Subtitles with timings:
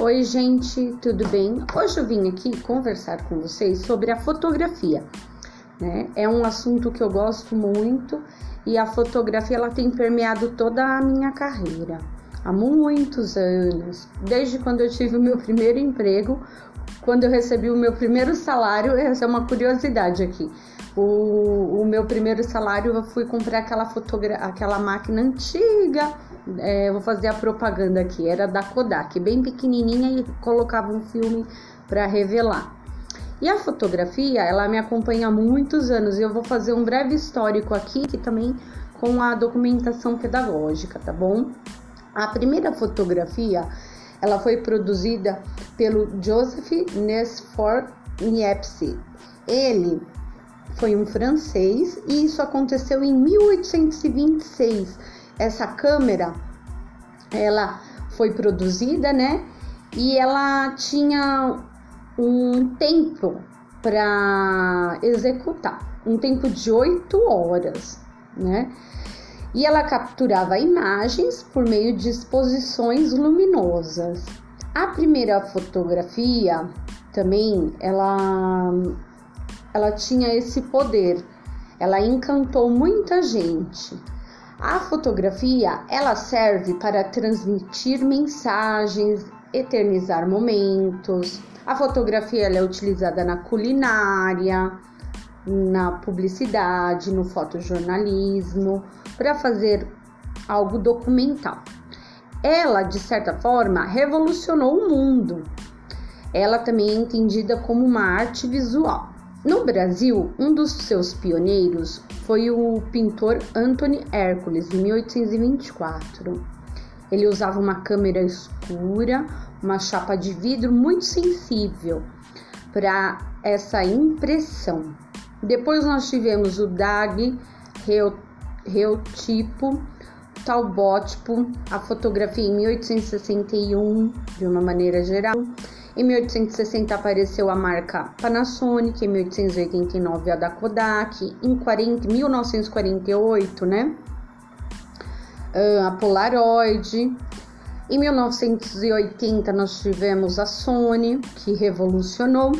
[0.00, 1.62] Oi, gente, tudo bem?
[1.76, 5.04] Hoje eu vim aqui conversar com vocês sobre a fotografia.
[5.78, 6.08] Né?
[6.16, 8.18] É um assunto que eu gosto muito
[8.64, 11.98] e a fotografia ela tem permeado toda a minha carreira
[12.42, 16.40] há muitos anos, desde quando eu tive o meu primeiro emprego,
[17.02, 18.92] quando eu recebi o meu primeiro salário.
[18.96, 20.50] Essa é uma curiosidade aqui.
[20.96, 26.14] O, o meu primeiro salário eu fui comprar aquela fotogra aquela máquina antiga
[26.58, 31.46] é, vou fazer a propaganda aqui, era da Kodak, bem pequenininha e colocava um filme
[31.88, 32.76] para revelar.
[33.40, 37.14] E a fotografia, ela me acompanha há muitos anos e eu vou fazer um breve
[37.14, 38.54] histórico aqui, que também
[39.00, 41.50] com a documentação pedagógica, tá bom?
[42.14, 43.66] A primeira fotografia,
[44.20, 45.40] ela foi produzida
[45.76, 47.86] pelo Joseph Nesfor
[48.20, 48.98] Niepce.
[49.48, 50.02] Ele
[50.74, 54.98] foi um francês e isso aconteceu em 1826
[55.40, 56.34] essa câmera,
[57.30, 59.42] ela foi produzida, né?
[59.96, 61.56] E ela tinha
[62.18, 63.40] um tempo
[63.80, 67.98] para executar, um tempo de oito horas,
[68.36, 68.70] né?
[69.54, 74.26] E ela capturava imagens por meio de exposições luminosas.
[74.74, 76.68] A primeira fotografia
[77.14, 78.70] também ela
[79.72, 81.24] ela tinha esse poder.
[81.78, 83.98] Ela encantou muita gente.
[84.60, 91.40] A fotografia, ela serve para transmitir mensagens, eternizar momentos.
[91.66, 94.72] A fotografia é utilizada na culinária,
[95.46, 98.84] na publicidade, no fotojornalismo,
[99.16, 99.88] para fazer
[100.46, 101.62] algo documental.
[102.42, 105.42] Ela, de certa forma, revolucionou o mundo.
[106.34, 109.09] Ela também é entendida como uma arte visual.
[109.42, 116.44] No Brasil, um dos seus pioneiros foi o pintor Anthony Hércules, em 1824.
[117.10, 119.26] Ele usava uma câmera escura,
[119.62, 122.02] uma chapa de vidro muito sensível
[122.70, 124.94] para essa impressão.
[125.42, 127.38] Depois nós tivemos o Dag,
[128.66, 129.82] Reotipo,
[130.44, 135.42] Talbotpo, a fotografia em 1861, de uma maneira geral.
[135.96, 143.96] Em 1860 apareceu a marca Panasonic, em 1889 a da Kodak, em 40, 1948, né?
[145.54, 147.16] Ah, a Polaroid.
[147.90, 152.52] Em 1980 nós tivemos a Sony, que revolucionou.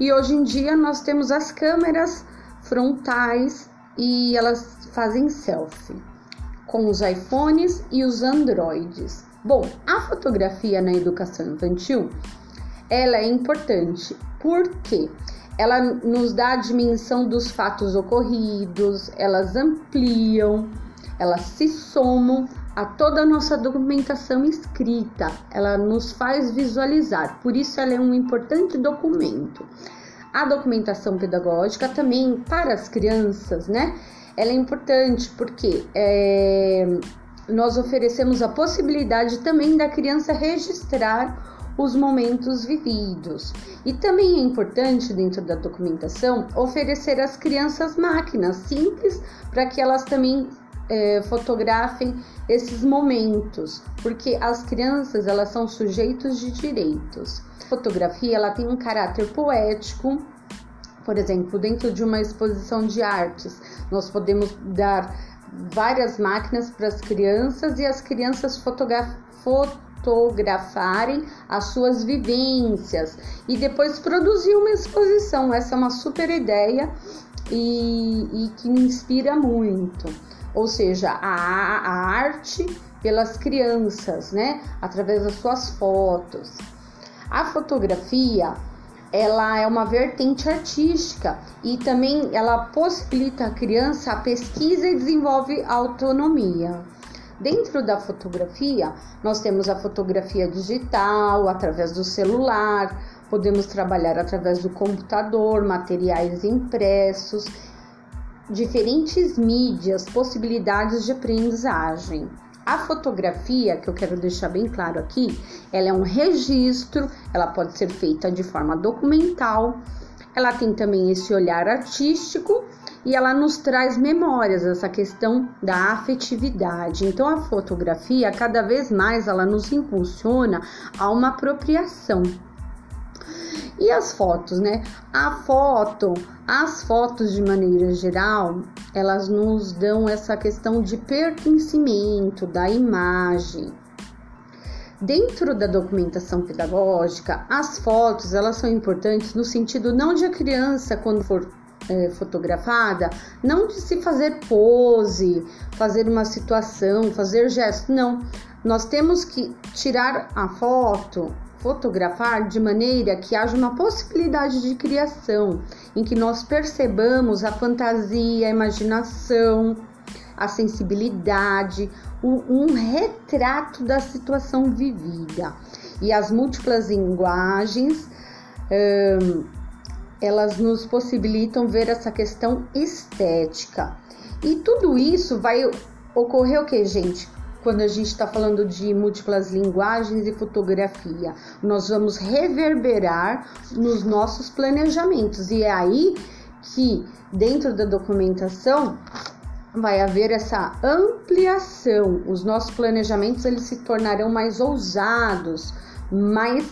[0.00, 2.24] E hoje em dia nós temos as câmeras
[2.62, 3.68] frontais
[3.98, 6.02] e elas fazem selfie
[6.66, 9.24] com os iPhones e os Androids.
[9.44, 12.10] Bom, a fotografia na educação infantil
[12.88, 15.10] ela é importante porque
[15.58, 20.68] ela nos dá a dimensão dos fatos ocorridos, elas ampliam,
[21.18, 27.80] elas se somam a toda a nossa documentação escrita, ela nos faz visualizar, por isso
[27.80, 29.64] ela é um importante documento.
[30.34, 33.94] A documentação pedagógica também para as crianças, né?
[34.36, 36.86] Ela é importante porque é,
[37.48, 43.52] nós oferecemos a possibilidade também da criança registrar os momentos vividos.
[43.84, 50.04] E também é importante, dentro da documentação, oferecer às crianças máquinas simples para que elas
[50.04, 50.48] também
[50.88, 52.14] é, fotografem
[52.48, 57.42] esses momentos, porque as crianças elas são sujeitos de direitos.
[57.64, 60.18] A fotografia ela tem um caráter poético.
[61.04, 63.60] Por exemplo, dentro de uma exposição de artes,
[63.90, 65.14] nós podemos dar
[65.72, 73.18] várias máquinas para as crianças e as crianças fotografam fotografarem as suas vivências
[73.48, 75.52] e depois produzir uma exposição.
[75.52, 76.88] Essa é uma super ideia
[77.50, 80.08] e, e que me inspira muito.
[80.54, 82.64] Ou seja, a, a arte
[83.02, 84.62] pelas crianças, né?
[84.80, 86.52] Através das suas fotos.
[87.28, 88.54] A fotografia
[89.12, 95.62] ela é uma vertente artística e também ela possibilita a criança a pesquisa e desenvolve
[95.64, 96.84] autonomia.
[97.38, 102.98] Dentro da fotografia, nós temos a fotografia digital, através do celular,
[103.28, 107.44] podemos trabalhar através do computador, materiais impressos,
[108.48, 112.28] diferentes mídias, possibilidades de aprendizagem.
[112.64, 115.38] A fotografia, que eu quero deixar bem claro aqui,
[115.72, 119.78] ela é um registro, ela pode ser feita de forma documental,
[120.34, 122.64] ela tem também esse olhar artístico
[123.06, 127.06] e ela nos traz memórias, essa questão da afetividade.
[127.06, 130.60] Então a fotografia, cada vez mais, ela nos impulsiona
[130.98, 132.24] a uma apropriação.
[133.78, 134.82] E as fotos, né?
[135.12, 136.14] A foto,
[136.48, 138.62] as fotos de maneira geral,
[138.92, 143.72] elas nos dão essa questão de pertencimento da imagem.
[145.00, 150.96] Dentro da documentação pedagógica, as fotos elas são importantes no sentido não de a criança
[150.96, 151.46] quando for
[151.88, 153.10] é, fotografada,
[153.42, 158.22] não de se fazer pose, fazer uma situação, fazer gesto, não.
[158.64, 165.60] Nós temos que tirar a foto, fotografar de maneira que haja uma possibilidade de criação,
[165.94, 169.76] em que nós percebamos a fantasia, a imaginação,
[170.36, 171.90] a sensibilidade,
[172.22, 175.54] um retrato da situação vivida.
[176.02, 178.06] E as múltiplas linguagens,
[178.70, 179.44] hum,
[180.20, 183.96] elas nos possibilitam ver essa questão estética.
[184.42, 185.62] E tudo isso vai
[186.14, 187.28] ocorrer o que, gente?
[187.62, 194.48] Quando a gente está falando de múltiplas linguagens e fotografia, nós vamos reverberar nos nossos
[194.48, 195.50] planejamentos.
[195.50, 196.14] E é aí
[196.62, 198.96] que, dentro da documentação,
[199.74, 202.22] vai haver essa ampliação.
[202.26, 205.74] Os nossos planejamentos eles se tornarão mais ousados,
[206.10, 206.66] mais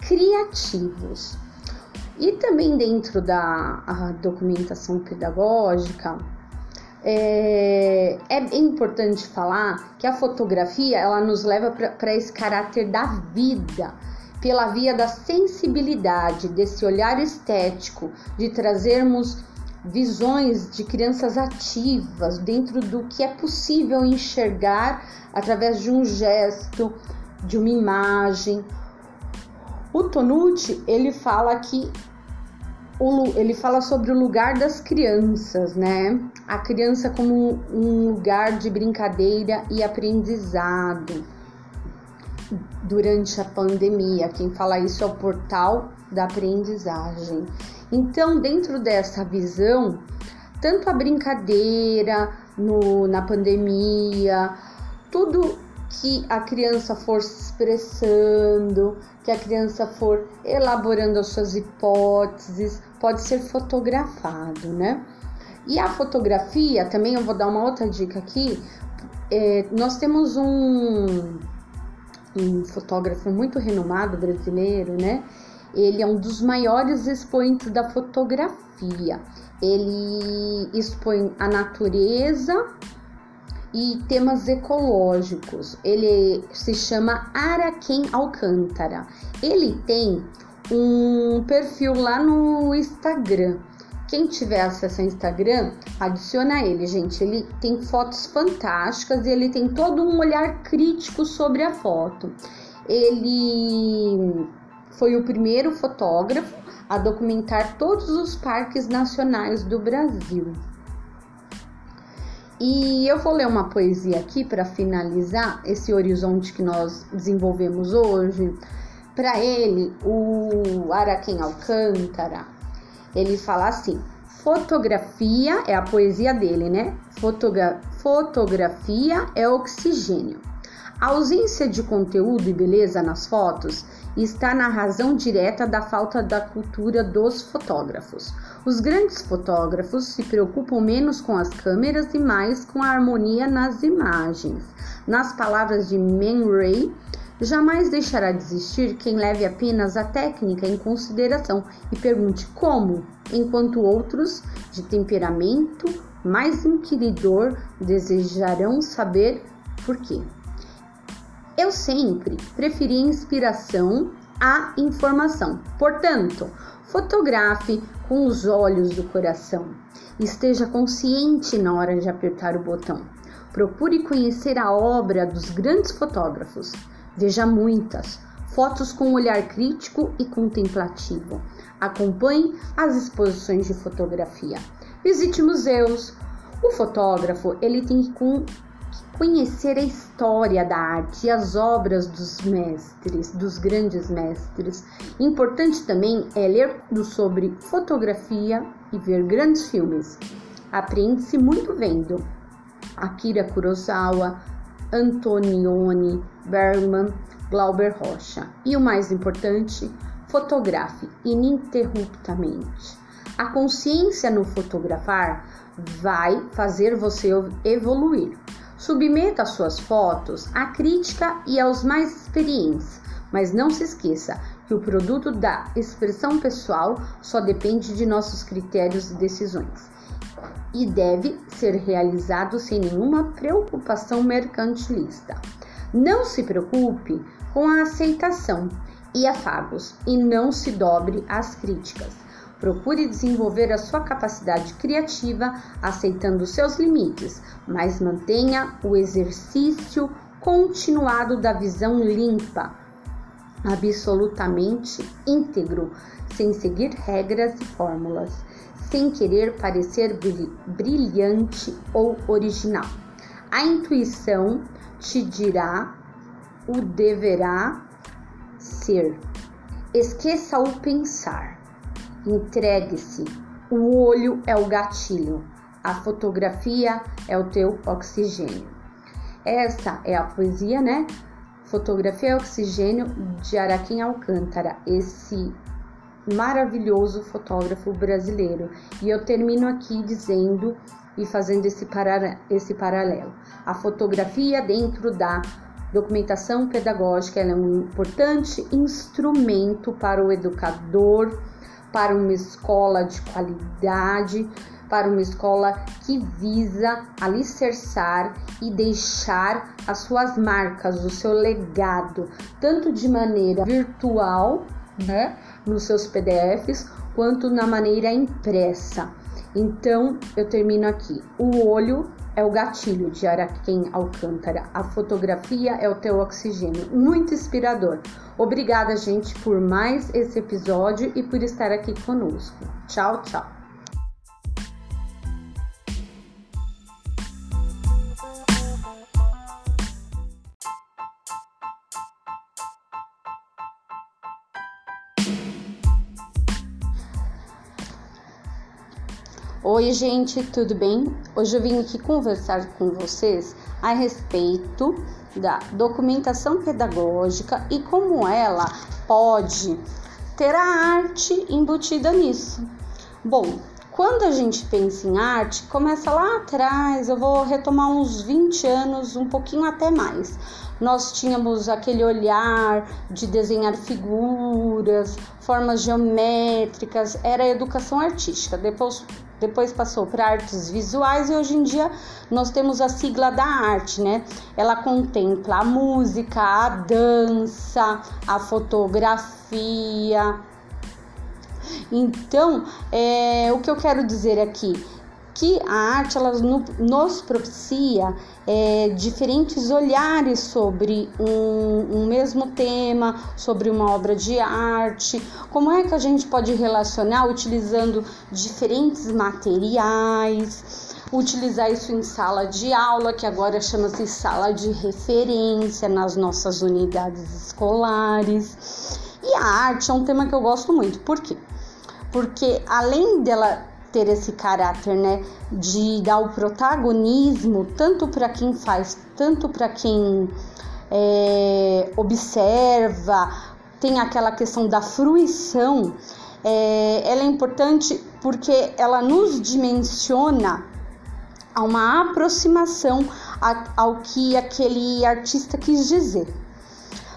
[0.00, 1.36] criativos.
[2.20, 6.18] E também dentro da documentação pedagógica,
[7.02, 13.94] é, é, importante falar que a fotografia ela nos leva para esse caráter da vida,
[14.42, 19.38] pela via da sensibilidade, desse olhar estético, de trazermos
[19.82, 25.02] visões de crianças ativas dentro do que é possível enxergar
[25.32, 26.92] através de um gesto,
[27.44, 28.62] de uma imagem.
[29.90, 31.90] O Tonucci, ele fala que
[33.34, 36.20] ele fala sobre o lugar das crianças, né?
[36.46, 41.24] A criança como um lugar de brincadeira e aprendizado
[42.82, 44.28] durante a pandemia.
[44.28, 47.46] Quem fala isso é o portal da aprendizagem.
[47.90, 49.98] Então, dentro dessa visão,
[50.60, 54.50] tanto a brincadeira no, na pandemia,
[55.10, 55.58] tudo
[55.88, 63.22] que a criança for se expressando, que a criança for elaborando as suas hipóteses, pode
[63.22, 65.04] ser fotografado, né?
[65.66, 68.62] E a fotografia, também eu vou dar uma outra dica aqui.
[69.30, 71.38] É, nós temos um,
[72.36, 75.24] um fotógrafo muito renomado brasileiro, né?
[75.74, 79.20] Ele é um dos maiores expoentes da fotografia.
[79.62, 82.54] Ele expõe a natureza
[83.72, 85.78] e temas ecológicos.
[85.84, 89.06] Ele se chama Araquém Alcântara.
[89.42, 90.24] Ele tem
[90.70, 93.58] um perfil lá no Instagram.
[94.08, 97.22] Quem tiver acesso ao Instagram, adiciona ele, gente.
[97.22, 102.32] Ele tem fotos fantásticas e ele tem todo um olhar crítico sobre a foto.
[102.88, 104.48] Ele
[104.90, 106.54] foi o primeiro fotógrafo
[106.88, 110.52] a documentar todos os parques nacionais do Brasil.
[112.60, 118.52] E eu vou ler uma poesia aqui para finalizar esse horizonte que nós desenvolvemos hoje.
[119.14, 122.46] Para ele, o Araquém Alcântara,
[123.14, 126.96] ele fala assim: fotografia é a poesia dele, né?
[127.18, 130.40] Fotogra fotografia é oxigênio.
[131.00, 133.86] A ausência de conteúdo e beleza nas fotos
[134.16, 138.34] está na razão direta da falta da cultura dos fotógrafos.
[138.66, 143.82] Os grandes fotógrafos se preocupam menos com as câmeras e mais com a harmonia nas
[143.82, 144.62] imagens.
[145.06, 146.94] Nas palavras de Man Ray,
[147.40, 153.80] jamais deixará de existir quem leve apenas a técnica em consideração e pergunte como, enquanto
[153.80, 154.42] outros,
[154.72, 155.86] de temperamento
[156.24, 159.42] mais inquiridor, desejarão saber
[159.86, 160.20] por quê.
[161.56, 165.60] Eu sempre preferi inspiração à informação.
[165.78, 166.50] Portanto,
[166.84, 169.68] fotografe com os olhos do coração.
[170.18, 173.02] Esteja consciente na hora de apertar o botão.
[173.52, 176.72] Procure conhecer a obra dos grandes fotógrafos.
[177.20, 181.42] Veja muitas fotos com olhar crítico e contemplativo.
[181.78, 184.58] Acompanhe as exposições de fotografia.
[185.04, 186.16] Visite museus.
[186.64, 188.14] O fotógrafo ele tem que
[189.18, 194.82] conhecer a história da arte e as obras dos mestres, dos grandes mestres.
[195.20, 200.18] Importante também é ler sobre fotografia e ver grandes filmes.
[200.72, 202.24] Aprende-se muito vendo.
[202.96, 204.40] Akira Kurosawa,
[204.92, 207.14] Antonioni Bergman,
[207.48, 208.48] Glauber Rocha.
[208.64, 209.88] E o mais importante,
[210.28, 212.98] fotografe ininterruptamente.
[213.38, 215.46] A consciência no fotografar
[216.00, 217.30] vai fazer você
[217.64, 218.36] evoluir.
[218.76, 223.00] Submeta suas fotos à crítica e aos mais experientes,
[223.32, 229.10] mas não se esqueça que o produto da expressão pessoal só depende de nossos critérios
[229.10, 229.90] e decisões
[230.72, 235.40] e deve ser realizado sem nenhuma preocupação mercantilista.
[235.92, 237.20] Não se preocupe
[237.52, 238.68] com a aceitação
[239.14, 242.14] e afagos e não se dobre às críticas.
[242.60, 250.10] Procure desenvolver a sua capacidade criativa aceitando seus limites, mas mantenha o exercício
[250.40, 252.74] continuado da visão limpa,
[253.64, 255.90] absolutamente íntegro,
[256.34, 258.44] sem seguir regras e fórmulas,
[258.90, 260.18] sem querer parecer
[260.66, 262.84] brilhante ou original.
[263.50, 264.62] A intuição
[264.98, 265.94] te dirá
[266.66, 267.82] o deverá
[268.58, 269.18] ser.
[269.94, 271.58] Esqueça o pensar.
[272.26, 273.24] Entregue-se.
[273.70, 275.44] O olho é o gatilho.
[275.82, 278.68] A fotografia é o teu oxigênio.
[279.44, 281.06] Essa é a poesia, né?
[281.64, 283.06] Fotografia é Oxigênio
[283.42, 285.54] de Araquém Alcântara, esse
[286.32, 288.70] maravilhoso fotógrafo brasileiro.
[289.02, 290.76] E eu termino aqui dizendo
[291.16, 293.32] e fazendo esse, para, esse paralelo.
[293.66, 295.42] A fotografia dentro da
[295.92, 301.40] documentação pedagógica é um importante instrumento para o educador,
[301.92, 304.48] para uma escola de qualidade,
[304.88, 312.28] para uma escola que visa alicerçar e deixar as suas marcas, o seu legado,
[312.60, 314.66] tanto de maneira virtual,
[315.06, 315.36] né,
[315.70, 319.10] nos seus PDFs, quanto na maneira impressa.
[319.54, 321.22] Então, eu termino aqui.
[321.38, 324.64] O olho é o gatilho de Araquém Alcântara.
[324.72, 326.88] A fotografia é o teu oxigênio.
[326.92, 327.98] Muito inspirador.
[328.38, 332.56] Obrigada, gente, por mais esse episódio e por estar aqui conosco.
[332.86, 333.59] Tchau, tchau.
[349.62, 351.14] Oi, gente, tudo bem?
[351.36, 354.94] Hoje eu vim aqui conversar com vocês a respeito
[355.36, 358.64] da documentação pedagógica e como ela
[359.06, 359.78] pode
[360.34, 362.66] ter a arte embutida nisso.
[363.22, 363.58] Bom,
[363.92, 369.14] quando a gente pensa em arte, começa lá atrás, eu vou retomar uns 20 anos,
[369.14, 370.38] um pouquinho até mais.
[370.80, 378.56] Nós tínhamos aquele olhar de desenhar figuras, formas geométricas, era educação artística.
[378.56, 379.04] Depois
[379.40, 381.90] depois passou para artes visuais e hoje em dia
[382.30, 384.24] nós temos a sigla da arte, né?
[384.56, 390.36] Ela contempla a música, a dança, a fotografia.
[391.90, 394.84] Então, é, o que eu quero dizer aqui
[395.34, 396.32] que a arte ela
[396.78, 398.14] nos propicia
[398.46, 405.22] é, diferentes olhares sobre um, um, mesmo tema, sobre uma obra de arte.
[405.50, 410.94] Como é que a gente pode relacionar utilizando diferentes materiais?
[411.12, 417.46] Utilizar isso em sala de aula, que agora chama-se sala de referência nas nossas unidades
[417.46, 419.00] escolares.
[419.22, 420.98] E a arte é um tema que eu gosto muito.
[421.00, 421.36] Por quê?
[422.12, 428.96] Porque além dela ter esse caráter, né, de dar o protagonismo tanto para quem faz,
[429.16, 430.28] tanto para quem
[430.90, 433.30] é, observa,
[433.80, 435.94] tem aquela questão da fruição.
[436.44, 440.64] É, ela é importante porque ela nos dimensiona
[441.54, 443.04] a uma aproximação
[443.76, 446.26] ao que aquele artista quis dizer.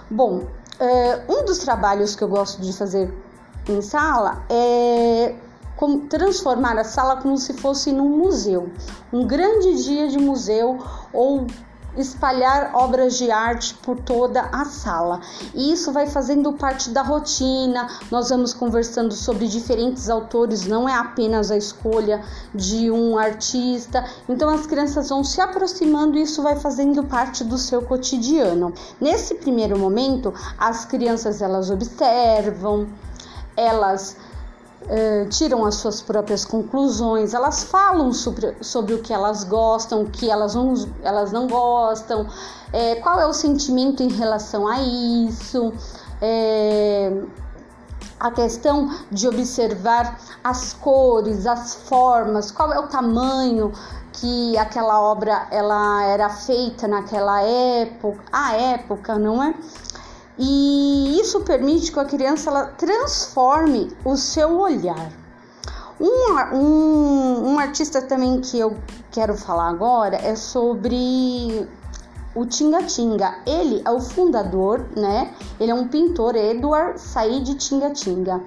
[0.09, 0.47] Bom,
[0.79, 3.13] é, um dos trabalhos que eu gosto de fazer
[3.67, 5.35] em sala é
[6.09, 8.69] transformar a sala como se fosse num museu,
[9.11, 10.79] um grande dia de museu
[11.11, 11.47] ou
[11.97, 15.21] espalhar obras de arte por toda a sala.
[15.53, 17.87] E isso vai fazendo parte da rotina.
[18.09, 22.23] Nós vamos conversando sobre diferentes autores, não é apenas a escolha
[22.53, 24.03] de um artista.
[24.27, 28.73] Então as crianças vão se aproximando e isso vai fazendo parte do seu cotidiano.
[28.99, 32.87] Nesse primeiro momento, as crianças elas observam,
[33.55, 34.17] elas
[34.83, 40.09] Uh, tiram as suas próprias conclusões, elas falam sobre, sobre o que elas gostam, o
[40.09, 42.27] que elas não, elas não gostam,
[42.73, 45.71] é, qual é o sentimento em relação a isso,
[46.21, 47.23] é,
[48.19, 53.71] a questão de observar as cores, as formas, qual é o tamanho
[54.13, 59.53] que aquela obra ela era feita naquela época, a época, não é?
[60.37, 65.11] E isso permite que a criança ela transforme o seu olhar.
[65.99, 68.75] Um, um, um artista também que eu
[69.11, 71.67] quero falar agora é sobre
[72.35, 73.35] o Tinga Tinga.
[73.45, 75.33] Ele é o fundador, né?
[75.59, 78.41] Ele é um pintor, Edward Said Tinga Tinga.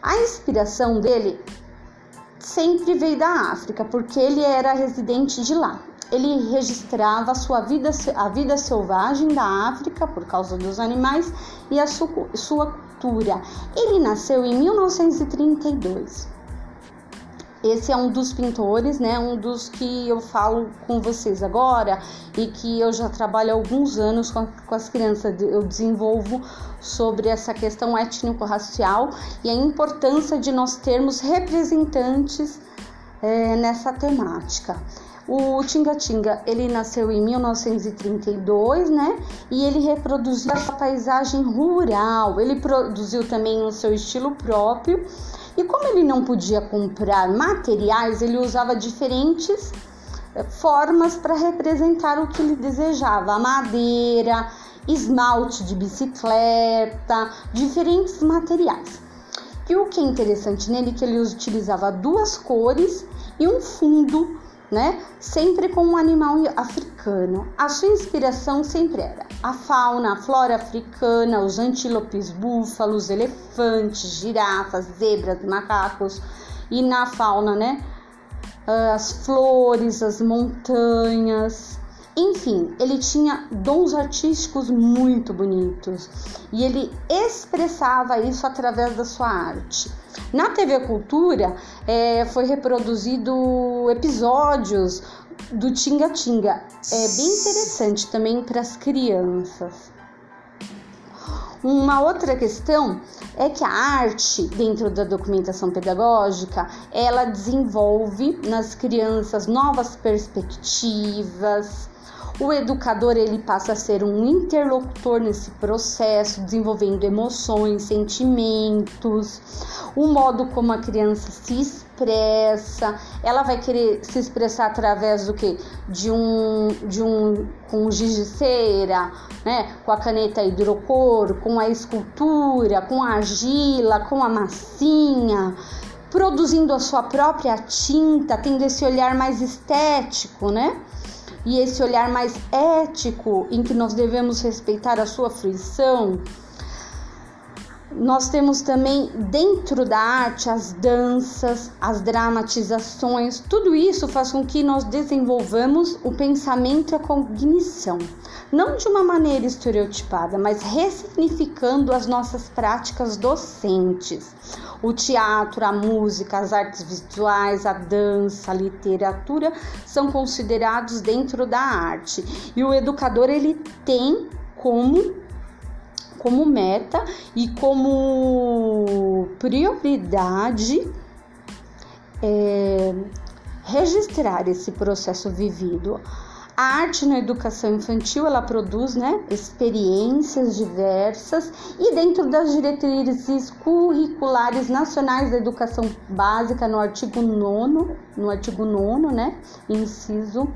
[0.00, 1.38] A inspiração dele
[2.38, 5.80] sempre veio da África, porque ele era residente de lá.
[6.10, 11.32] Ele registrava a sua vida, a vida selvagem da África por causa dos animais
[11.70, 12.08] e a sua
[12.98, 13.40] cultura.
[13.76, 16.28] Ele nasceu em 1932.
[17.62, 19.18] Esse é um dos pintores, né?
[19.18, 21.98] Um dos que eu falo com vocês agora
[22.36, 25.42] e que eu já trabalho há alguns anos com, com as crianças.
[25.42, 26.40] Eu desenvolvo
[26.80, 29.10] sobre essa questão étnico-racial
[29.42, 32.60] e a importância de nós termos representantes
[33.20, 34.76] é, nessa temática.
[35.28, 39.22] O Tinga Tinga, ele nasceu em 1932, né?
[39.50, 42.40] E ele reproduziu a paisagem rural.
[42.40, 45.04] Ele produziu também o seu estilo próprio.
[45.54, 49.70] E como ele não podia comprar materiais, ele usava diferentes
[50.34, 54.50] eh, formas para representar o que ele desejava: madeira,
[54.88, 58.98] esmalte de bicicleta, diferentes materiais.
[59.68, 63.04] E o que é interessante nele é que ele utilizava duas cores
[63.38, 65.02] e um fundo né?
[65.18, 67.48] Sempre com um animal africano.
[67.56, 74.86] A sua inspiração sempre era a fauna, a flora africana, os antílopes, búfalos, elefantes, girafas,
[74.98, 76.20] zebras, macacos
[76.70, 77.82] e na fauna, né?
[78.66, 81.77] As flores, as montanhas.
[82.18, 86.10] Enfim, ele tinha dons artísticos muito bonitos
[86.52, 89.88] e ele expressava isso através da sua arte.
[90.32, 91.54] Na TV Cultura
[91.86, 95.00] é, foi reproduzido episódios
[95.52, 96.60] do Tinga Tinga.
[96.90, 99.92] É bem interessante também para as crianças.
[101.62, 103.00] Uma outra questão
[103.36, 111.87] é que a arte, dentro da documentação pedagógica, ela desenvolve nas crianças novas perspectivas,
[112.40, 119.40] o educador ele passa a ser um interlocutor nesse processo, desenvolvendo emoções, sentimentos,
[119.96, 122.94] o modo como a criança se expressa.
[123.24, 125.58] Ela vai querer se expressar através do que?
[125.88, 129.10] De um de um com giz de cera,
[129.44, 129.74] né?
[129.84, 135.56] Com a caneta hidrocor, com a escultura, com a argila, com a massinha
[136.10, 140.80] produzindo a sua própria tinta, tendo esse olhar mais estético, né?
[141.48, 146.20] E esse olhar mais ético em que nós devemos respeitar a sua fruição.
[147.90, 154.62] Nós temos também dentro da arte as danças, as dramatizações, tudo isso faz com que
[154.62, 157.96] nós desenvolvamos o pensamento e a cognição,
[158.52, 164.34] não de uma maneira estereotipada, mas ressignificando as nossas práticas docentes.
[164.82, 169.50] O teatro, a música, as artes visuais, a dança, a literatura
[169.86, 172.52] são considerados dentro da arte.
[172.54, 175.27] E o educador ele tem como
[176.18, 177.04] como meta
[177.34, 180.86] e como prioridade
[182.22, 182.94] é,
[183.64, 186.00] registrar esse processo vivido.
[186.56, 194.68] A arte na educação infantil ela produz né, experiências diversas e dentro das diretrizes curriculares
[194.68, 200.48] nacionais da educação básica no artigo 9, no artigo 9, né, inciso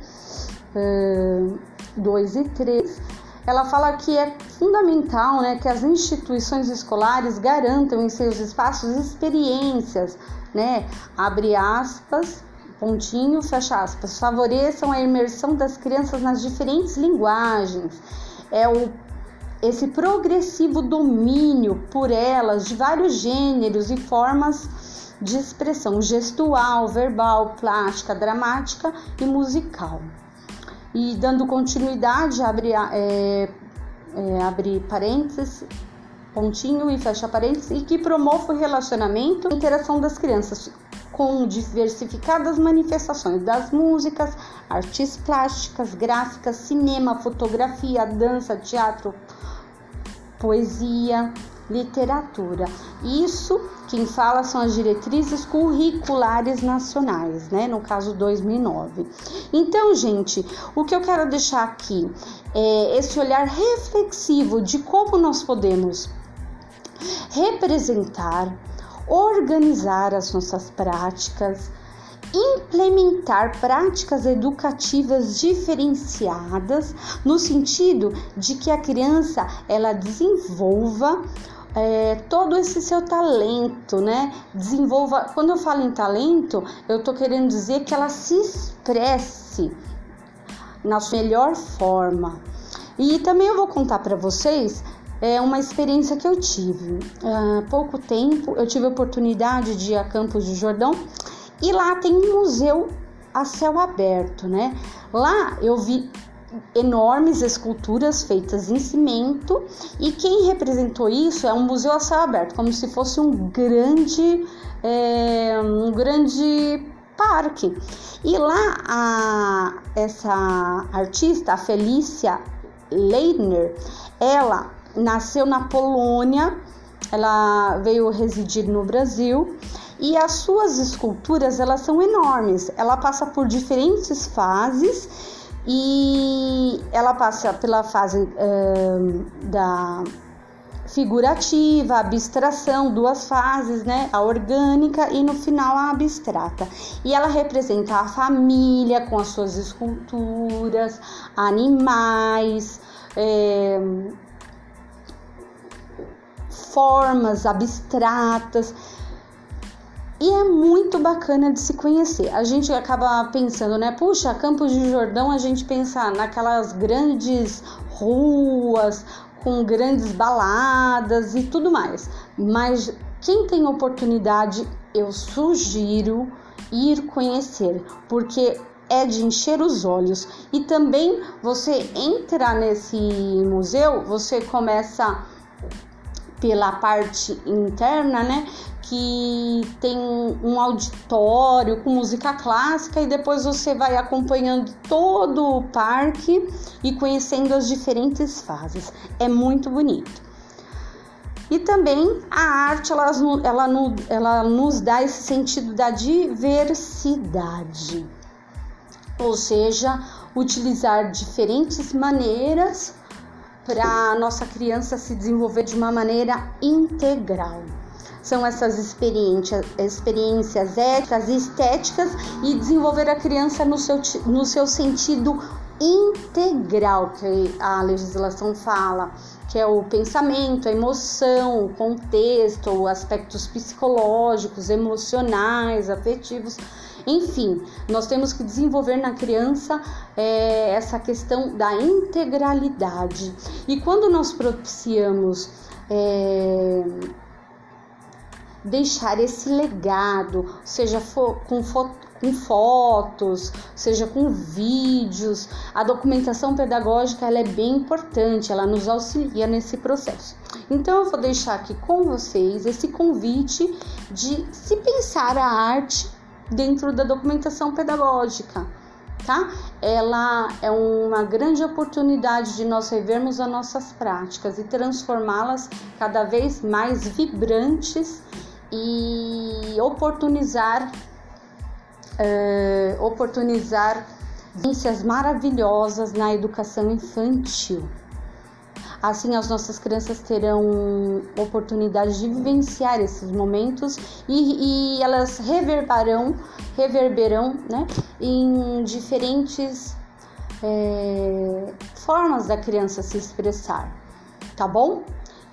[1.97, 3.03] 2 uh, e 3,
[3.47, 10.17] ela fala que é fundamental né, que as instituições escolares garantam em seus espaços experiências,
[10.55, 12.45] né, abre aspas,
[12.79, 18.01] pontinho, fecha aspas, favoreçam a imersão das crianças nas diferentes linguagens.
[18.51, 18.91] É o
[19.63, 24.69] esse progressivo domínio por elas de vários gêneros e formas
[25.21, 30.01] de expressão gestual, verbal, plástica, dramática e musical.
[30.95, 33.49] E dando continuidade, abre, é,
[34.15, 35.65] é, abre parênteses,
[36.35, 40.71] pontinho e fecha parênteses, e que promove o relacionamento e interação das crianças
[41.13, 44.35] com diversificadas manifestações das músicas,
[44.69, 49.15] artes plásticas, gráficas, cinema, fotografia, dança, teatro,
[50.39, 51.33] poesia,
[51.73, 52.67] literatura.
[53.03, 57.67] Isso quem fala são as diretrizes curriculares nacionais, né?
[57.67, 59.07] No caso 2009.
[59.53, 62.11] Então, gente, o que eu quero deixar aqui
[62.55, 66.09] é esse olhar reflexivo de como nós podemos
[67.31, 68.57] representar
[69.07, 71.71] organizar as nossas práticas,
[72.33, 81.23] implementar práticas educativas diferenciadas no sentido de que a criança ela desenvolva
[81.75, 84.33] é, todo esse seu talento, né?
[84.55, 85.31] Desenvolva.
[85.35, 89.71] Quando eu falo em talento, eu estou querendo dizer que ela se expresse
[90.85, 92.41] na sua melhor forma.
[92.99, 94.83] E também eu vou contar para vocês
[95.23, 96.99] é uma experiência que eu tive.
[97.23, 100.91] Há pouco tempo eu tive a oportunidade de ir a Campos de Jordão
[101.63, 102.89] e lá tem um museu
[103.33, 104.77] a céu aberto, né?
[105.13, 106.11] Lá eu vi
[106.75, 109.63] enormes esculturas feitas em cimento
[109.99, 114.47] e quem representou isso é um museu a céu aberto, como se fosse um grande,
[114.83, 116.87] é, um grande
[117.17, 117.77] parque.
[118.25, 122.41] E lá a, essa artista, a Felícia
[122.91, 123.75] Leitner,
[124.21, 126.57] ela nasceu na Polônia,
[127.11, 129.57] ela veio residir no Brasil
[129.99, 132.71] e as suas esculturas elas são enormes.
[132.77, 140.03] Ela passa por diferentes fases e ela passa pela fase uh, da
[140.87, 144.11] figurativa, abstração, duas fases, né?
[144.13, 146.69] A orgânica e no final a abstrata.
[147.05, 151.01] E ela representa a família com as suas esculturas,
[151.37, 152.81] animais,
[153.17, 153.81] é,
[156.51, 158.75] formas abstratas.
[160.23, 162.33] E é muito bacana de se conhecer.
[162.33, 163.91] A gente acaba pensando, né?
[163.91, 169.05] Puxa, Campos de Jordão, a gente pensa naquelas grandes ruas
[169.43, 172.09] com grandes baladas e tudo mais.
[172.39, 176.31] Mas quem tem oportunidade, eu sugiro
[176.71, 180.47] ir conhecer, porque é de encher os olhos.
[180.53, 185.21] E também você entra nesse museu, você começa
[186.41, 188.47] pela parte interna, né?
[188.95, 196.47] Que tem um auditório com música clássica e depois você vai acompanhando todo o parque
[196.85, 198.93] e conhecendo as diferentes fases.
[199.19, 200.21] É muito bonito.
[201.51, 203.11] E também a arte ela,
[203.43, 203.67] ela,
[204.11, 207.17] ela nos dá esse sentido da diversidade,
[209.19, 210.01] ou seja,
[210.37, 212.95] utilizar diferentes maneiras
[213.65, 217.63] para nossa criança se desenvolver de uma maneira integral.
[218.23, 222.11] São essas experiências, experiências éticas e estéticas
[222.45, 225.39] e desenvolver a criança no seu, no seu sentido
[225.81, 229.11] integral, que a legislação fala,
[229.51, 236.57] que é o pensamento, a emoção, o contexto, aspectos psicológicos, emocionais, afetivos
[237.07, 239.81] enfim, nós temos que desenvolver na criança
[240.17, 243.35] é, essa questão da integralidade.
[243.67, 245.51] E quando nós propiciamos
[245.91, 246.85] é,
[248.65, 251.01] deixar esse legado, seja
[251.47, 258.65] com, fo com fotos, seja com vídeos, a documentação pedagógica ela é bem importante, ela
[258.65, 260.37] nos auxilia nesse processo.
[260.71, 263.77] Então eu vou deixar aqui com vocês esse convite
[264.09, 266.09] de se pensar a arte
[266.49, 268.67] dentro da documentação pedagógica,
[269.27, 269.51] tá?
[269.81, 276.63] Ela é uma grande oportunidade de nós revermos as nossas práticas e transformá-las cada vez
[276.63, 278.23] mais vibrantes
[278.73, 280.91] e oportunizar
[282.19, 284.07] uh, oportunizar
[284.55, 287.89] vivências maravilhosas na educação infantil.
[289.03, 296.37] Assim, as nossas crianças terão oportunidade de vivenciar esses momentos e, e elas reverberarão,
[296.77, 297.85] reverberão né,
[298.21, 299.97] em diferentes
[300.63, 303.93] é, formas da criança se expressar,
[304.57, 305.03] tá bom?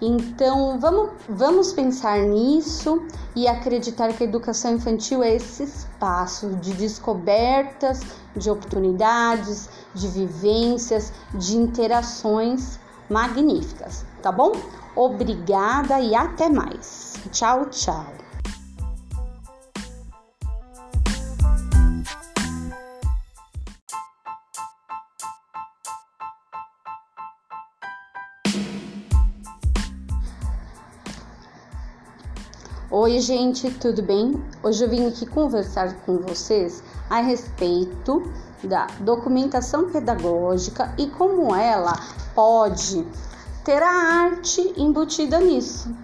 [0.02, 6.74] Então vamos, vamos pensar nisso e acreditar que a educação infantil é esse espaço de
[6.74, 8.02] descobertas,
[8.36, 14.54] de oportunidades, de vivências, de interações magníficas, tá bom?
[14.96, 17.16] Obrigada e até mais.
[17.32, 18.29] Tchau, tchau.
[32.92, 34.44] Oi, gente, tudo bem?
[34.64, 38.24] Hoje eu vim aqui conversar com vocês a respeito
[38.64, 41.94] da documentação pedagógica e como ela
[42.34, 43.06] pode
[43.64, 45.96] ter a arte embutida nisso.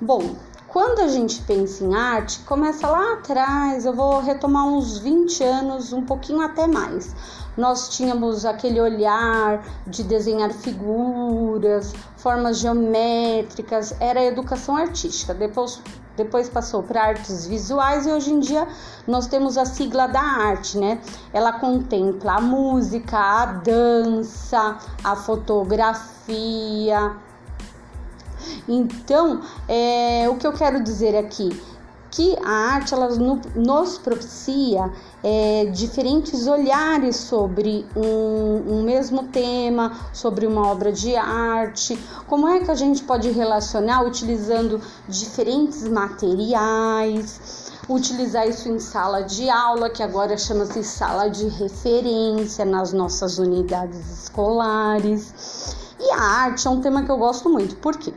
[0.00, 0.36] Bom,
[0.68, 5.92] quando a gente pensa em arte, começa lá atrás, eu vou retomar uns 20 anos,
[5.92, 7.16] um pouquinho até mais.
[7.56, 15.34] Nós tínhamos aquele olhar de desenhar figuras, formas geométricas, era educação artística.
[15.34, 15.82] Depois
[16.18, 18.66] depois passou para artes visuais e hoje em dia
[19.06, 21.00] nós temos a sigla da arte, né?
[21.32, 27.12] Ela contempla a música, a dança, a fotografia.
[28.68, 31.77] Então, é, o que eu quero dizer aqui
[32.10, 33.08] que a arte ela
[33.54, 34.90] nos propicia
[35.22, 41.98] é, diferentes olhares sobre um, um, mesmo tema, sobre uma obra de arte.
[42.26, 47.68] Como é que a gente pode relacionar utilizando diferentes materiais?
[47.88, 54.24] utilizar isso em sala de aula, que agora chama-se sala de referência nas nossas unidades
[54.24, 55.74] escolares.
[55.98, 57.76] E a arte é um tema que eu gosto muito.
[57.76, 58.12] Por quê?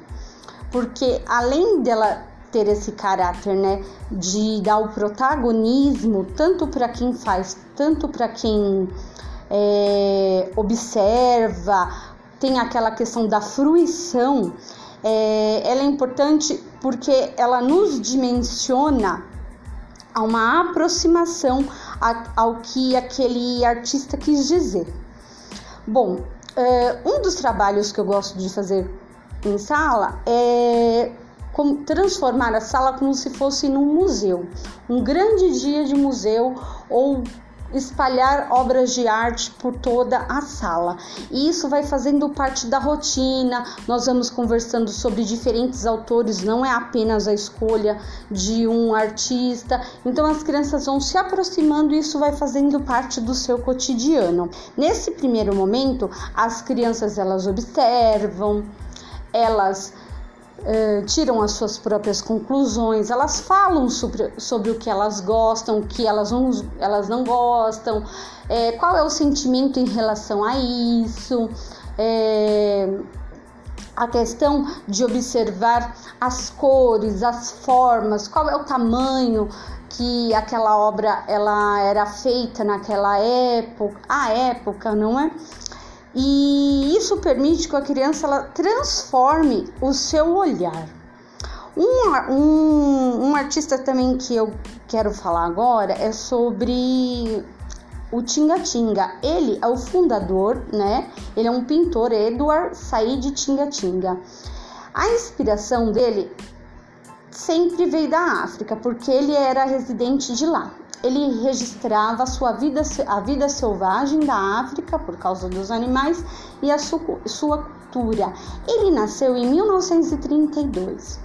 [0.72, 7.58] Porque além dela ter esse caráter, né, de dar o protagonismo tanto para quem faz,
[7.76, 8.90] tanto para quem
[9.50, 11.92] é, observa,
[12.40, 14.54] tem aquela questão da fruição.
[15.04, 19.24] É, ela é importante porque ela nos dimensiona
[20.14, 21.66] a uma aproximação
[22.36, 24.86] ao que aquele artista quis dizer.
[25.88, 26.20] Bom,
[26.56, 28.90] é, um dos trabalhos que eu gosto de fazer
[29.46, 31.12] em sala é
[31.86, 34.48] transformar a sala como se fosse num museu,
[34.90, 36.56] um grande dia de museu
[36.90, 37.24] ou
[37.74, 40.98] espalhar obras de arte por toda a sala.
[41.30, 43.64] E isso vai fazendo parte da rotina.
[43.88, 49.82] Nós vamos conversando sobre diferentes autores, não é apenas a escolha de um artista.
[50.06, 54.50] Então as crianças vão se aproximando e isso vai fazendo parte do seu cotidiano.
[54.76, 58.64] Nesse primeiro momento, as crianças elas observam,
[59.34, 59.94] elas
[60.62, 65.88] Uh, tiram as suas próprias conclusões, elas falam sobre, sobre o que elas gostam, o
[65.88, 68.04] que elas não, elas não gostam,
[68.47, 71.50] é, qual é o sentimento em relação a isso,
[71.97, 72.88] é,
[73.95, 79.50] a questão de observar as cores, as formas, qual é o tamanho
[79.89, 85.32] que aquela obra ela era feita naquela época, a época, não é?
[86.13, 90.88] E isso permite que a criança ela transforme o seu olhar.
[91.76, 94.54] Um, um, um artista também que eu
[94.89, 97.45] quero falar agora é sobre
[98.12, 99.15] o Tinga Tinga.
[99.24, 101.10] Ele é o fundador, né?
[101.36, 104.19] Ele é um pintor, Edward Said Tinga Tinga.
[104.93, 106.30] A inspiração dele
[107.30, 112.82] sempre veio da África, porque ele era residente de lá ele registrava a sua vida,
[113.08, 116.24] a vida selvagem da África por causa dos animais
[116.62, 117.58] e a sua, sua
[117.92, 118.34] cultura.
[118.68, 121.20] Ele nasceu em 1932.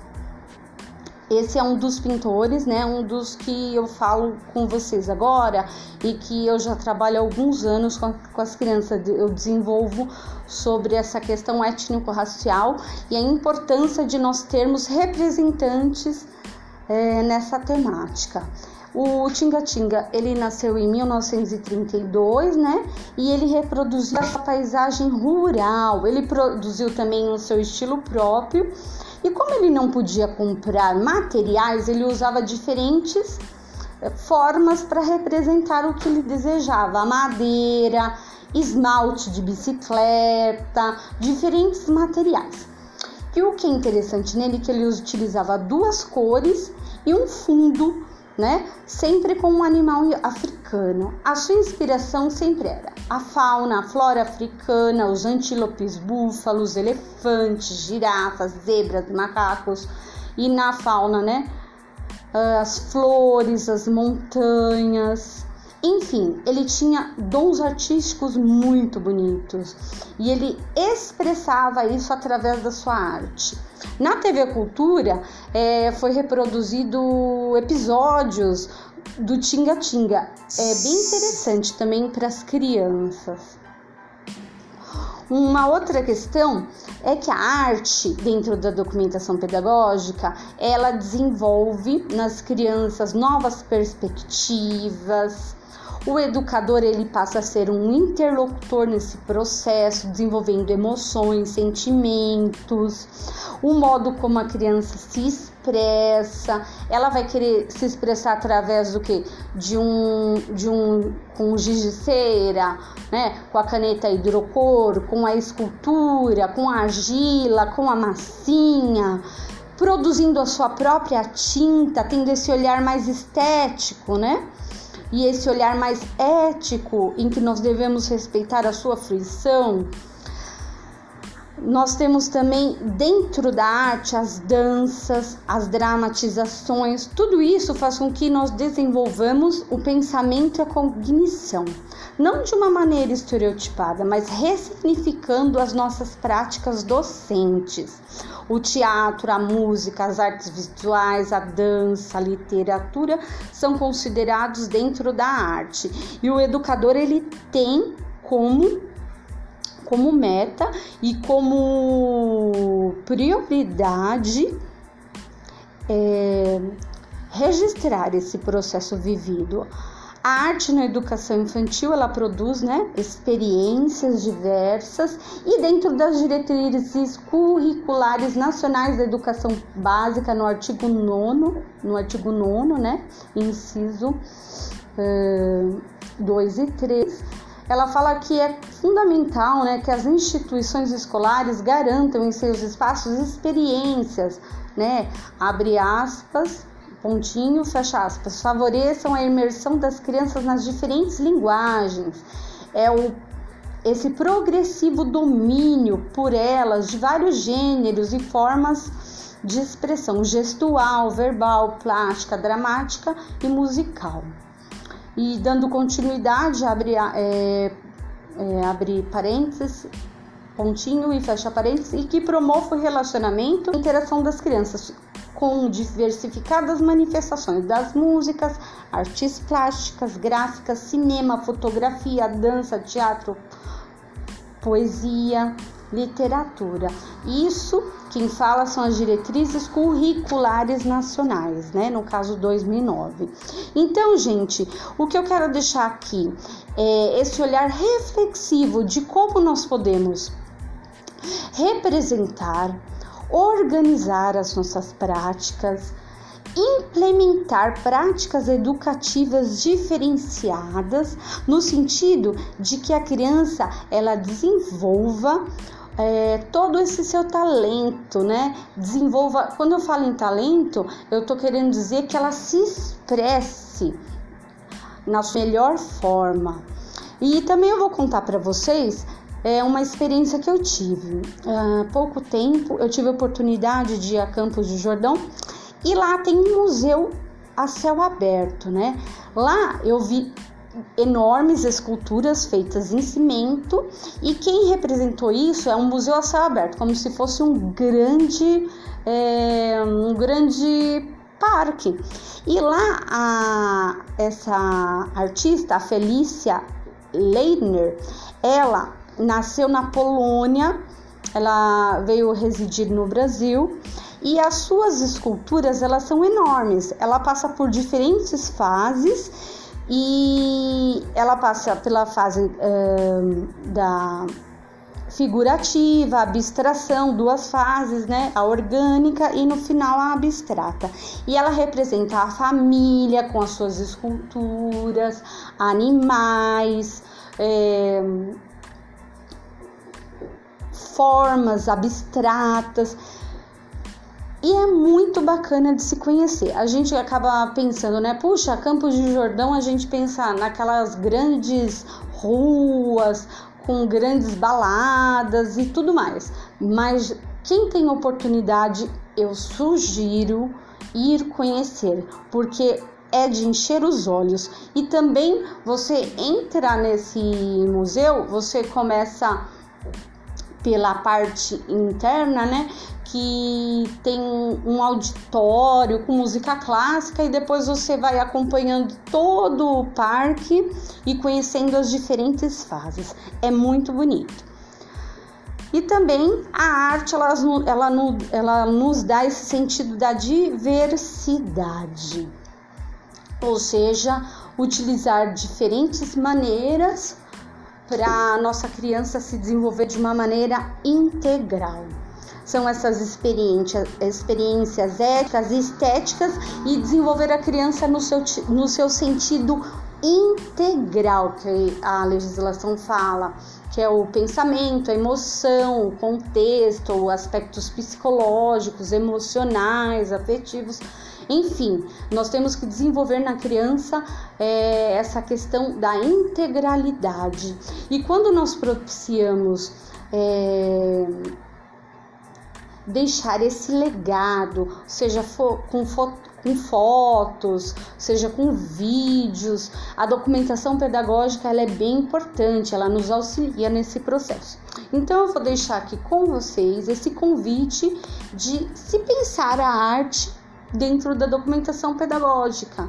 [1.29, 2.87] Esse é um dos pintores, né?
[2.87, 5.67] Um dos que eu falo com vocês agora
[6.05, 9.09] e que eu já trabalho há alguns anos com, com as crianças.
[9.09, 10.09] Eu desenvolvo
[10.47, 12.77] sobre essa questão étnico-racial
[13.11, 16.29] e a importância de nós termos representantes
[16.89, 18.45] é, nessa temática.
[18.99, 22.83] O Tinga Tinga, ele nasceu em 1932, né?
[23.15, 26.07] E ele reproduziu a paisagem rural.
[26.07, 28.73] Ele produziu também o seu estilo próprio.
[29.23, 33.39] E como ele não podia comprar materiais, ele usava diferentes
[34.01, 38.17] eh, formas para representar o que ele desejava: madeira,
[38.55, 42.67] esmalte de bicicleta, diferentes materiais.
[43.37, 46.73] E o que é interessante nele é que ele utilizava duas cores
[47.05, 48.06] e um fundo
[48.37, 48.67] né?
[48.87, 51.15] Sempre com um animal africano.
[51.25, 58.53] A sua inspiração sempre era a fauna, a flora africana, os antílopes, búfalos, elefantes, girafas,
[58.65, 59.89] zebras, macacos
[60.37, 61.51] e na fauna, né?
[62.61, 65.46] As flores, as montanhas,
[65.87, 69.77] enfim, ele tinha dons artísticos muito bonitos
[70.19, 73.59] e ele expressava isso através da sua arte.
[73.99, 75.23] Na TV Cultura
[75.53, 78.69] é, foi reproduzido episódios
[79.19, 80.31] do Tinga Tinga.
[80.59, 83.59] É bem interessante também para as crianças.
[85.29, 86.69] Uma outra questão
[87.03, 95.56] é que a arte, dentro da documentação pedagógica, ela desenvolve nas crianças novas perspectivas,
[96.07, 103.09] o educador ele passa a ser um interlocutor nesse processo, desenvolvendo emoções, sentimentos,
[103.61, 109.25] o modo como a criança se expressa, ela vai querer se expressar através do que?
[109.55, 112.79] De um de um com giz de cera,
[113.11, 113.43] né?
[113.51, 119.23] Com a caneta hidrocor, com a escultura, com a argila, com a massinha,
[119.77, 124.47] produzindo a sua própria tinta, tendo esse olhar mais estético, né?
[125.13, 129.87] E esse olhar mais ético em que nós devemos respeitar a sua fruição.
[131.59, 138.29] Nós temos também dentro da arte as danças, as dramatizações, tudo isso faz com que
[138.29, 141.65] nós desenvolvamos o pensamento e a cognição,
[142.19, 148.01] não de uma maneira estereotipada, mas ressignificando as nossas práticas docentes
[148.49, 153.19] o teatro, a música, as artes visuais, a dança, a literatura
[153.53, 155.91] são considerados dentro da arte.
[156.23, 158.81] E o educador ele tem como
[159.87, 160.71] como meta
[161.03, 164.55] e como prioridade
[165.89, 166.61] é,
[167.31, 169.67] registrar esse processo vivido.
[170.23, 178.35] A arte na educação infantil ela produz né, experiências diversas e dentro das diretrizes curriculares
[178.35, 183.05] nacionais da educação básica no artigo 9, no artigo 9, né,
[183.37, 184.17] inciso
[184.99, 185.81] uh,
[186.19, 187.25] 2 e 3,
[187.69, 194.41] ela fala que é fundamental né, que as instituições escolares garantam em seus espaços experiências,
[194.77, 196.67] né, abre aspas,
[197.03, 202.25] pontinho, fecha aspas, favoreçam a imersão das crianças nas diferentes linguagens.
[202.75, 203.13] É o
[203.85, 208.91] esse progressivo domínio por elas de vários gêneros e formas
[209.45, 214.25] de expressão gestual, verbal, plástica, dramática e musical.
[215.17, 217.73] E dando continuidade, abre, é,
[218.39, 219.87] é, abre parênteses,
[220.57, 224.93] pontinho e fecha parênteses, e que promove o relacionamento e interação das crianças
[225.37, 228.59] com diversificadas manifestações das músicas,
[228.91, 233.37] artes plásticas, gráficas, cinema, fotografia, dança, teatro,
[234.63, 235.55] poesia,
[235.93, 236.89] literatura.
[237.27, 241.91] Isso quem fala são as diretrizes curriculares nacionais, né?
[241.91, 243.29] No caso 2009.
[243.75, 246.33] Então, gente, o que eu quero deixar aqui
[246.77, 250.33] é esse olhar reflexivo de como nós podemos
[251.53, 252.75] representar
[253.31, 255.93] organizar as nossas práticas,
[256.57, 261.17] implementar práticas educativas diferenciadas
[261.47, 265.45] no sentido de que a criança ela desenvolva
[265.99, 268.55] é, todo esse seu talento, né?
[268.77, 269.55] Desenvolva.
[269.57, 273.95] Quando eu falo em talento, eu tô querendo dizer que ela se expresse
[275.07, 276.63] na sua melhor forma.
[277.21, 279.07] E também eu vou contar para vocês
[279.45, 281.23] é uma experiência que eu tive.
[281.47, 285.17] Há pouco tempo eu tive a oportunidade de ir a Campos de Jordão
[285.87, 287.11] e lá tem um museu
[287.57, 289.01] a céu aberto, né?
[289.37, 290.33] Lá eu vi
[290.97, 293.87] enormes esculturas feitas em cimento
[294.21, 298.69] e quem representou isso é um museu a céu aberto, como se fosse um grande,
[299.07, 301.97] é, um grande parque.
[302.45, 306.65] E lá a, essa artista, a Felícia
[307.15, 307.97] Leitner,
[308.43, 310.81] ela nasceu na Polônia,
[311.33, 313.79] ela veio residir no Brasil
[314.27, 316.93] e as suas esculturas elas são enormes.
[316.99, 319.31] Ela passa por diferentes fases
[319.89, 322.51] e ela passa pela fase
[323.67, 324.27] da
[325.09, 328.33] figurativa, abstração, duas fases, né?
[328.35, 330.91] A orgânica e no final a abstrata.
[331.25, 335.23] E ela representa a família com as suas esculturas,
[335.57, 337.01] animais,
[337.39, 338.03] é,
[340.73, 342.97] formas abstratas.
[344.47, 346.57] E é muito bacana de se conhecer.
[346.57, 348.15] A gente acaba pensando, né?
[348.15, 353.27] Puxa, Campos de Jordão, a gente pensa naquelas grandes ruas
[353.67, 356.33] com grandes baladas e tudo mais.
[356.61, 360.55] Mas quem tem oportunidade, eu sugiro
[360.95, 362.81] ir conhecer, porque
[363.11, 364.49] é de encher os olhos.
[364.77, 369.45] E também você entrar nesse museu, você começa
[370.67, 372.69] pela parte interna, né?
[373.05, 380.69] Que tem um auditório com música clássica e depois você vai acompanhando todo o parque
[381.07, 383.15] e conhecendo as diferentes fases.
[383.41, 384.45] É muito bonito.
[385.73, 387.33] E também a arte ela,
[387.65, 387.89] ela,
[388.33, 391.49] ela nos dá esse sentido da diversidade,
[393.41, 394.21] ou seja,
[394.59, 397.19] utilizar diferentes maneiras
[397.89, 401.85] para a nossa criança se desenvolver de uma maneira integral.
[402.45, 403.89] São essas experiências,
[405.01, 406.33] éticas e estéticas
[406.65, 409.61] e desenvolver a criança no seu, no seu sentido
[410.03, 413.35] integral, que a legislação fala,
[413.73, 420.79] que é o pensamento, a emoção, o contexto, aspectos psicológicos, emocionais, afetivos
[421.29, 424.05] enfim, nós temos que desenvolver na criança
[424.39, 427.57] é, essa questão da integralidade.
[427.91, 429.73] E quando nós propiciamos
[430.13, 431.07] é,
[432.87, 435.87] deixar esse legado, seja com,
[436.43, 443.69] com fotos, seja com vídeos, a documentação pedagógica ela é bem importante, ela nos auxilia
[443.69, 444.59] nesse processo.
[444.93, 448.01] Então eu vou deixar aqui com vocês esse convite
[448.33, 450.31] de se pensar a arte
[450.73, 452.89] dentro da documentação pedagógica,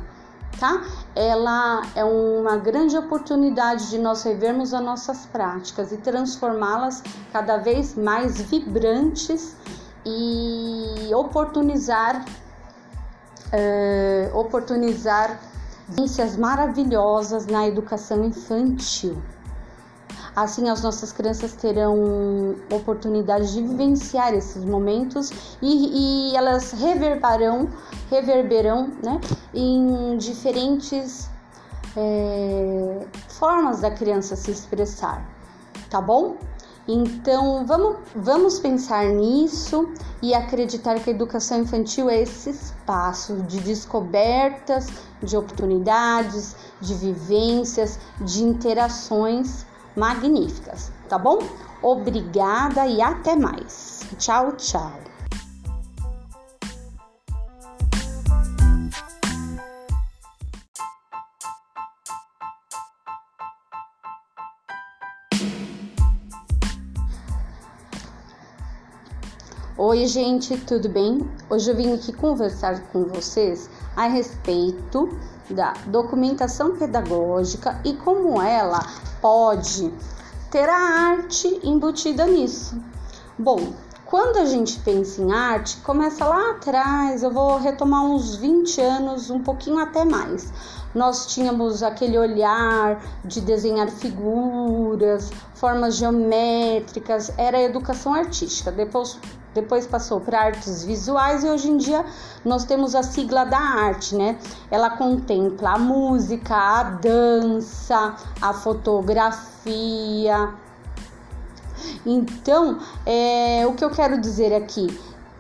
[0.60, 0.84] tá?
[1.16, 7.96] Ela é uma grande oportunidade de nós revermos as nossas práticas e transformá-las cada vez
[7.96, 9.56] mais vibrantes
[10.06, 12.24] e oportunizar
[13.54, 15.40] uh, oportunizar
[15.88, 19.22] vivências maravilhosas na educação infantil.
[20.38, 27.68] Assim, as nossas crianças terão oportunidade de vivenciar esses momentos e, e elas reverberarão,
[28.08, 29.20] reverberão né,
[29.52, 31.28] em diferentes
[31.96, 35.28] é, formas da criança se expressar,
[35.90, 36.38] tá bom?
[36.88, 43.60] Então vamos, vamos pensar nisso e acreditar que a educação infantil é esse espaço de
[43.62, 44.86] descobertas,
[45.20, 49.66] de oportunidades, de vivências, de interações
[49.98, 51.40] magníficas, tá bom?
[51.82, 54.06] Obrigada e até mais.
[54.20, 54.94] Tchau, tchau.
[69.80, 71.20] Oi, gente, tudo bem?
[71.50, 75.08] Hoje eu vim aqui conversar com vocês a respeito
[75.52, 78.80] da documentação pedagógica e como ela
[79.22, 79.94] pode
[80.52, 80.78] ter a
[81.12, 82.80] arte embutida nisso.
[83.38, 83.74] Bom,
[84.06, 89.30] quando a gente pensa em arte, começa lá atrás, eu vou retomar uns 20 anos,
[89.30, 90.52] um pouquinho até mais.
[90.96, 98.72] Nós tínhamos aquele olhar de desenhar figuras, formas geométricas, era educação artística.
[98.72, 99.20] Depois
[99.62, 102.06] depois passou para artes visuais e hoje em dia
[102.46, 104.38] nós temos a sigla da arte, né?
[104.70, 110.54] Ela contempla a música, a dança, a fotografia.
[112.06, 114.88] Então, é, o que eu quero dizer aqui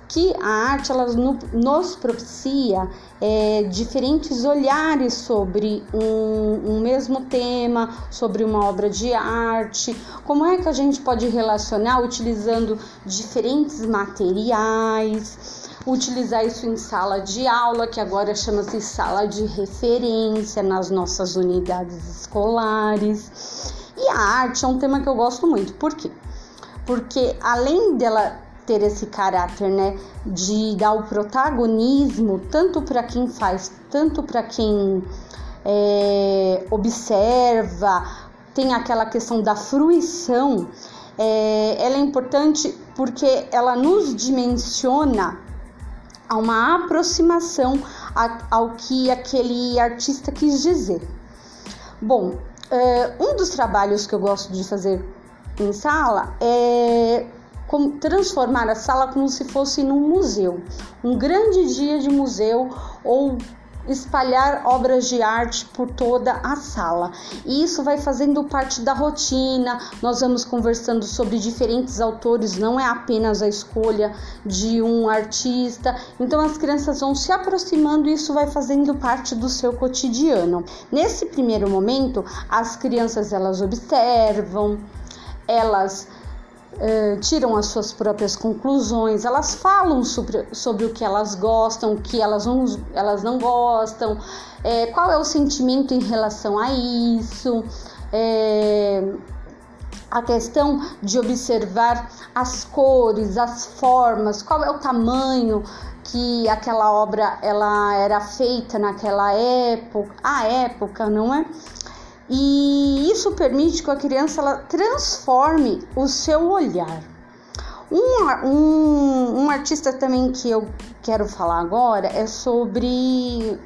[0.08, 1.06] que a arte ela
[1.54, 2.90] nos propicia
[3.20, 9.96] é, diferentes olhares sobre um, um, mesmo tema, sobre uma obra de arte.
[10.24, 15.68] Como é que a gente pode relacionar utilizando diferentes materiais?
[15.86, 22.22] Utilizar isso em sala de aula, que agora chama-se sala de referência nas nossas unidades
[22.22, 23.74] escolares.
[23.98, 25.74] E a arte é um tema que eu gosto muito.
[25.74, 26.12] Por quê?
[26.86, 33.72] Porque além dela ter esse caráter, né, de dar o protagonismo tanto para quem faz,
[33.90, 35.02] tanto para quem
[35.66, 38.06] é, observa,
[38.54, 40.68] tem aquela questão da fruição.
[41.18, 45.40] É, ela é importante porque ela nos dimensiona
[46.30, 47.80] a uma aproximação
[48.52, 51.02] ao que aquele artista quis dizer.
[52.02, 52.36] Bom,
[52.70, 55.04] é, um dos trabalhos que eu gosto de fazer
[55.58, 57.26] em sala é
[57.68, 60.62] como transformar a sala como se fosse num museu,
[61.04, 62.70] um grande dia de museu
[63.04, 63.38] ou
[63.88, 67.12] espalhar obras de arte por toda a sala.
[67.46, 69.80] E isso vai fazendo parte da rotina.
[70.02, 74.14] Nós vamos conversando sobre diferentes autores, não é apenas a escolha
[74.46, 75.96] de um artista.
[76.20, 80.64] Então as crianças vão se aproximando e isso vai fazendo parte do seu cotidiano.
[80.92, 84.78] Nesse primeiro momento, as crianças elas observam,
[85.48, 86.08] elas
[86.78, 92.02] Uh, tiram as suas próprias conclusões, elas falam sobre, sobre o que elas gostam, o
[92.02, 94.16] que elas não, elas não gostam,
[94.64, 97.64] é, qual é o sentimento em relação a isso,
[98.14, 99.12] é,
[100.10, 105.64] a questão de observar as cores, as formas, qual é o tamanho
[106.04, 111.46] que aquela obra ela era feita naquela época, a época, não é?
[112.30, 117.02] E isso permite que a criança ela transforme o seu olhar.
[117.90, 120.68] Um, um, um artista também que eu
[121.02, 123.58] quero falar agora é sobre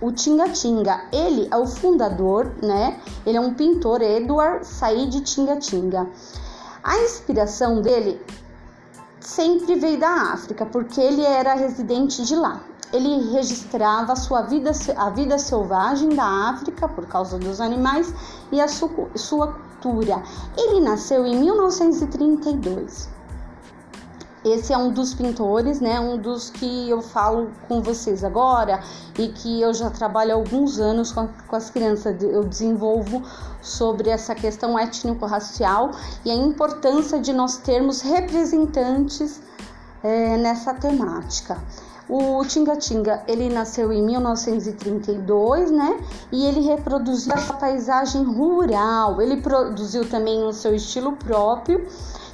[0.00, 1.04] o Tinga Tinga.
[1.12, 3.00] Ele é o fundador, né?
[3.24, 6.08] Ele é um pintor, Edward Said Tinga Tinga.
[6.82, 8.20] A inspiração dele
[9.20, 12.60] sempre veio da África, porque ele era residente de lá
[12.92, 18.12] ele registrava a sua vida, a vida selvagem da África por causa dos animais
[18.50, 19.48] e a sua, sua
[19.82, 20.22] cultura.
[20.56, 23.08] Ele nasceu em 1932.
[24.44, 26.00] Esse é um dos pintores, né?
[26.00, 28.80] Um dos que eu falo com vocês agora
[29.16, 32.20] e que eu já trabalho há alguns anos com, com as crianças.
[32.20, 33.22] Eu desenvolvo
[33.60, 35.92] sobre essa questão étnico-racial
[36.24, 39.40] e a importância de nós termos representantes
[40.02, 41.56] é, nessa temática.
[42.08, 46.00] O Tinga Tinga, ele nasceu em 1932, né?
[46.32, 49.20] E ele reproduziu a paisagem rural.
[49.20, 51.86] Ele produziu também o seu estilo próprio.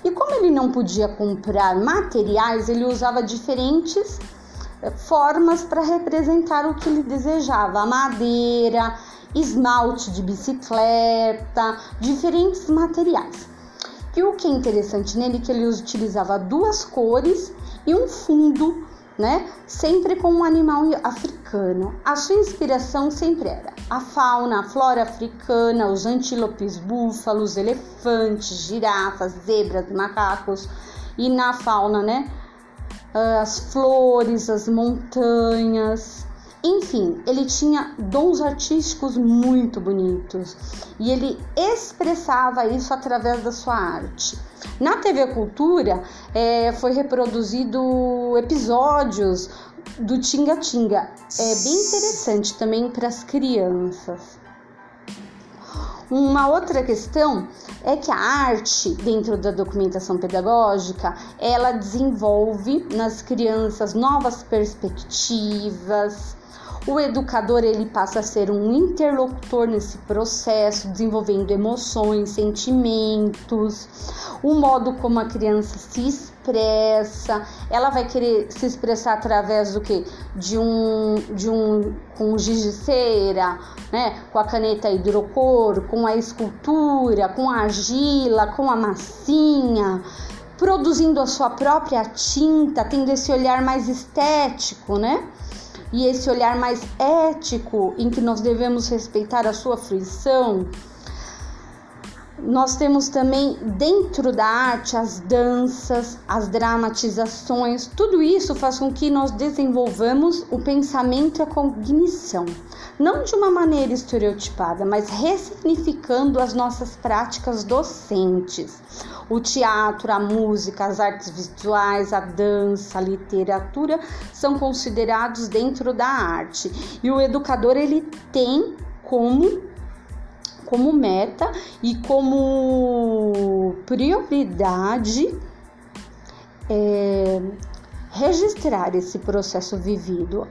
[0.03, 4.19] E como ele não podia comprar materiais, ele usava diferentes
[4.83, 8.97] eh, formas para representar o que ele desejava: madeira,
[9.35, 13.49] esmalte de bicicleta, diferentes materiais.
[14.17, 17.53] E o que é interessante nele é que ele utilizava duas cores
[17.87, 18.88] e um fundo
[19.19, 19.51] né?
[19.67, 21.95] Sempre com um animal africano.
[22.05, 29.33] A sua inspiração sempre era a fauna, a flora africana, os antílopes, búfalos, elefantes, girafas,
[29.45, 30.69] zebras, macacos
[31.19, 32.31] e na fauna, né?
[33.13, 36.28] As flores, as montanhas,
[36.63, 40.57] enfim, ele tinha dons artísticos muito bonitos
[40.99, 44.39] e ele expressava isso através da sua arte.
[44.81, 46.03] Na TV Cultura
[46.35, 49.49] é, foi reproduzido episódios
[50.01, 51.11] do Tinga Tinga.
[51.39, 54.39] É bem interessante também para as crianças.
[56.11, 57.47] Uma outra questão
[57.85, 66.38] é que a arte, dentro da documentação pedagógica, ela desenvolve nas crianças novas perspectivas,
[66.89, 73.87] o educador ele passa a ser um interlocutor nesse processo, desenvolvendo emoções, sentimentos,
[74.43, 80.03] o modo como a criança se expressa, ela vai querer se expressar através do que?
[80.35, 83.59] De um de um com giz de cera,
[83.93, 84.23] né?
[84.33, 90.03] Com a caneta hidrocor, com a escultura, com a argila, com a massinha
[90.57, 95.25] produzindo a sua própria tinta, tendo esse olhar mais estético, né?
[95.93, 100.67] E esse olhar mais ético em que nós devemos respeitar a sua fruição,
[102.41, 109.11] nós temos também dentro da arte as danças, as dramatizações, tudo isso faz com que
[109.11, 112.47] nós desenvolvamos o pensamento e a cognição,
[112.99, 118.81] não de uma maneira estereotipada, mas ressignificando as nossas práticas docentes.
[119.29, 124.01] O teatro, a música, as artes visuais, a dança, a literatura
[124.33, 127.01] são considerados dentro da arte.
[127.03, 128.01] E o educador ele
[128.33, 129.68] tem como
[130.69, 131.51] como meta
[131.83, 135.35] e como prioridade
[136.69, 137.41] é,
[138.11, 140.47] registrar esse processo vivido.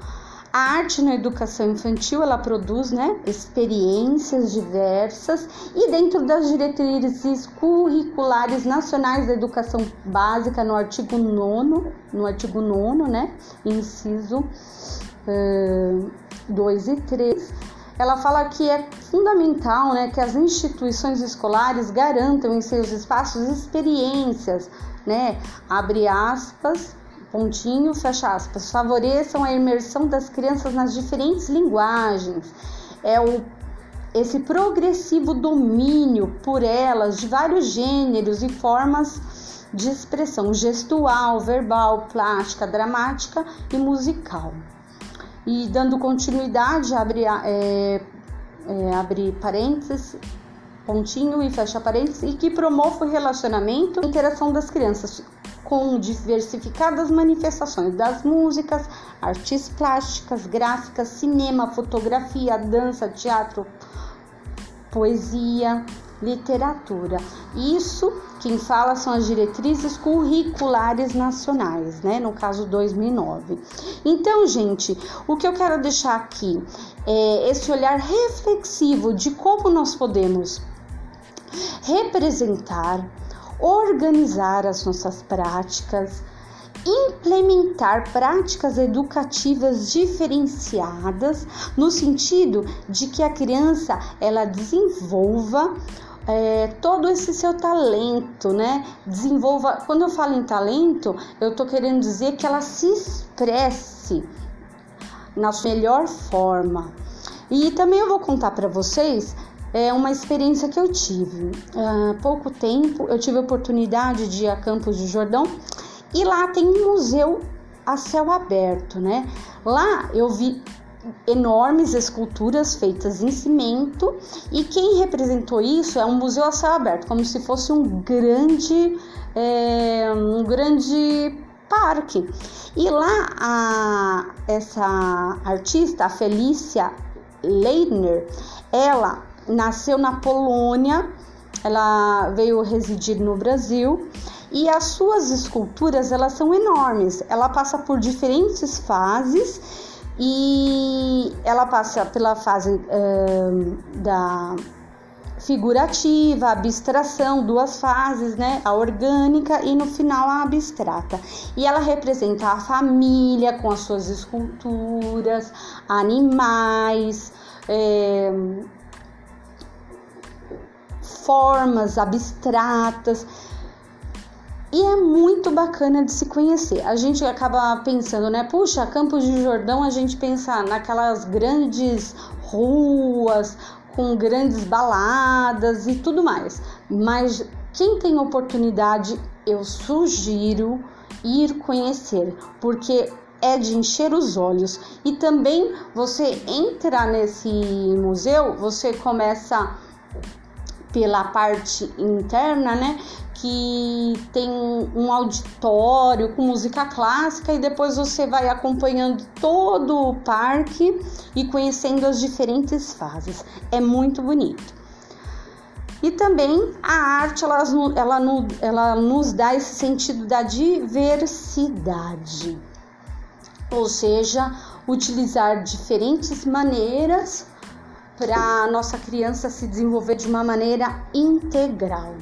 [0.51, 8.65] A arte na educação infantil ela produz né, experiências diversas e dentro das diretrizes curriculares
[8.65, 14.43] nacionais da educação básica no artigo 9, no artigo 9, né, inciso
[16.47, 17.53] 2 uh, e 3,
[17.99, 24.69] ela fala que é fundamental né, que as instituições escolares garantam em seus espaços experiências,
[25.05, 25.39] né,
[25.69, 26.95] abre aspas,
[27.31, 32.53] pontinho, fecha aspas, favoreçam a imersão das crianças nas diferentes linguagens.
[33.03, 33.43] É o
[34.13, 42.65] esse progressivo domínio por elas de vários gêneros e formas de expressão gestual, verbal, plástica,
[42.65, 44.53] dramática e musical.
[45.47, 48.01] E dando continuidade, abre, é,
[48.67, 50.17] é, abre parênteses,
[50.85, 55.23] pontinho e fecha parênteses, e que promove o relacionamento e interação das crianças
[55.63, 58.89] com diversificadas manifestações das músicas,
[59.21, 63.65] artes plásticas, gráficas, cinema, fotografia, dança, teatro,
[64.91, 65.85] poesia,
[66.22, 67.18] literatura.
[67.55, 72.20] Isso quem fala são as diretrizes curriculares nacionais, né?
[72.20, 73.59] No caso 2009.
[74.05, 74.97] Então, gente,
[75.28, 76.63] o que eu quero deixar aqui
[77.05, 80.61] é esse olhar reflexivo de como nós podemos
[81.84, 83.03] representar
[83.59, 86.22] organizar as nossas práticas,
[86.86, 95.76] implementar práticas educativas diferenciadas no sentido de que a criança ela desenvolva
[96.28, 98.86] é, todo esse seu talento, né?
[99.05, 99.84] Desenvolva.
[99.86, 104.23] Quando eu falo em talento, eu tô querendo dizer que ela se expresse
[105.36, 106.91] na sua melhor forma.
[107.49, 109.36] E também eu vou contar para vocês
[109.73, 111.51] é uma experiência que eu tive.
[111.75, 115.43] Há pouco tempo eu tive a oportunidade de ir a Campos de Jordão
[116.13, 117.41] e lá tem um museu
[117.86, 119.30] a céu aberto, né?
[119.63, 120.61] Lá eu vi
[121.25, 124.15] enormes esculturas feitas em cimento
[124.51, 128.97] e quem representou isso é um museu a céu aberto, como se fosse um grande,
[129.35, 131.37] é, um grande
[131.69, 132.27] parque.
[132.75, 136.91] E lá a, essa artista, a Felícia
[137.43, 138.27] Leitner,
[138.71, 141.09] ela nasceu na Polônia,
[141.63, 144.07] ela veio residir no Brasil
[144.51, 147.23] e as suas esculturas elas são enormes.
[147.29, 149.86] Ela passa por diferentes fases
[150.20, 154.55] e ela passa pela fase uh, da
[155.39, 158.61] figurativa, abstração, duas fases, né?
[158.65, 161.20] A orgânica e no final a abstrata.
[161.55, 165.53] E ela representa a família com as suas esculturas,
[165.88, 167.32] animais,
[167.70, 168.32] é,
[171.01, 173.26] formas abstratas.
[174.72, 176.86] E é muito bacana de se conhecer.
[176.86, 178.43] A gente acaba pensando, né?
[178.43, 183.57] Puxa, Campos de Jordão, a gente pensa naquelas grandes ruas
[183.95, 186.61] com grandes baladas e tudo mais.
[186.89, 190.84] Mas quem tem oportunidade, eu sugiro
[191.24, 193.11] ir conhecer, porque
[193.41, 194.99] é de encher os olhos.
[195.05, 199.78] E também você entra nesse museu, você começa
[200.91, 202.99] pela parte interna, né?
[203.33, 210.99] Que tem um auditório com música clássica e depois você vai acompanhando todo o parque
[211.35, 213.45] e conhecendo as diferentes fases.
[213.71, 214.77] É muito bonito.
[216.01, 217.63] E também a arte ela,
[217.95, 218.19] ela,
[218.61, 221.75] ela nos dá esse sentido da diversidade,
[223.71, 224.51] ou seja,
[224.88, 227.47] utilizar diferentes maneiras
[228.18, 232.15] para a nossa criança se desenvolver de uma maneira integral.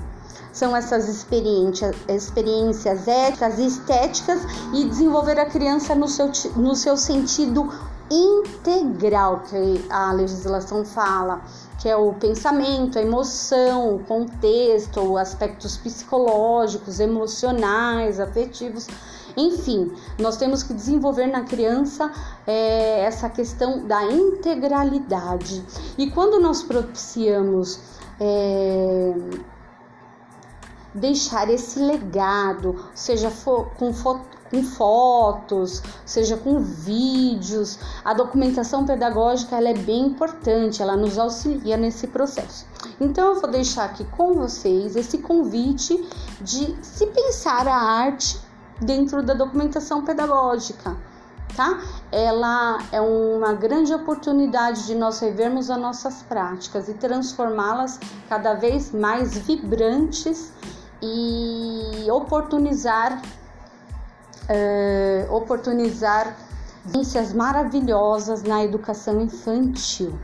[0.51, 1.95] São essas experiências,
[3.07, 4.41] éticas e estéticas
[4.73, 7.69] e desenvolver a criança no seu, no seu sentido
[8.09, 11.41] integral, que a legislação fala,
[11.81, 18.87] que é o pensamento, a emoção, o contexto, aspectos psicológicos, emocionais, afetivos
[19.37, 22.11] enfim, nós temos que desenvolver na criança
[22.47, 25.63] é, essa questão da integralidade.
[25.97, 27.79] E quando nós propiciamos
[28.19, 29.13] é,
[30.93, 33.29] deixar esse legado, seja
[33.77, 40.95] com, fo com fotos, seja com vídeos, a documentação pedagógica ela é bem importante, ela
[40.95, 42.65] nos auxilia nesse processo.
[43.01, 46.07] Então eu vou deixar aqui com vocês esse convite
[46.39, 48.39] de se pensar a arte
[48.81, 50.95] dentro da documentação pedagógica,
[51.55, 51.81] tá?
[52.11, 58.91] Ela é uma grande oportunidade de nós revermos as nossas práticas e transformá-las cada vez
[58.91, 60.51] mais vibrantes
[61.01, 63.21] e oportunizar
[64.49, 66.35] uh, oportunizar
[66.85, 70.17] vivências maravilhosas na educação infantil.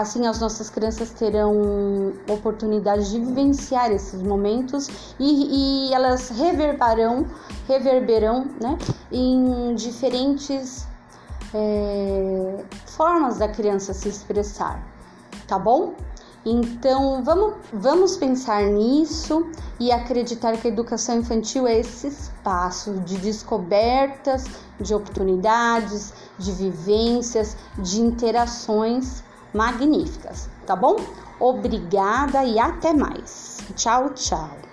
[0.00, 4.88] Assim, as nossas crianças terão oportunidade de vivenciar esses momentos
[5.18, 7.26] e, e elas reverberarão,
[7.66, 8.76] reverberão né,
[9.10, 10.86] em diferentes
[11.54, 14.86] é, formas da criança se expressar,
[15.48, 15.94] tá bom?
[16.44, 23.16] Então vamos, vamos pensar nisso e acreditar que a educação infantil é esse espaço de
[23.16, 24.44] descobertas,
[24.78, 29.24] de oportunidades, de vivências, de interações
[29.56, 30.96] magníficas, tá bom?
[31.40, 33.58] Obrigada e até mais.
[33.74, 34.65] Tchau, tchau.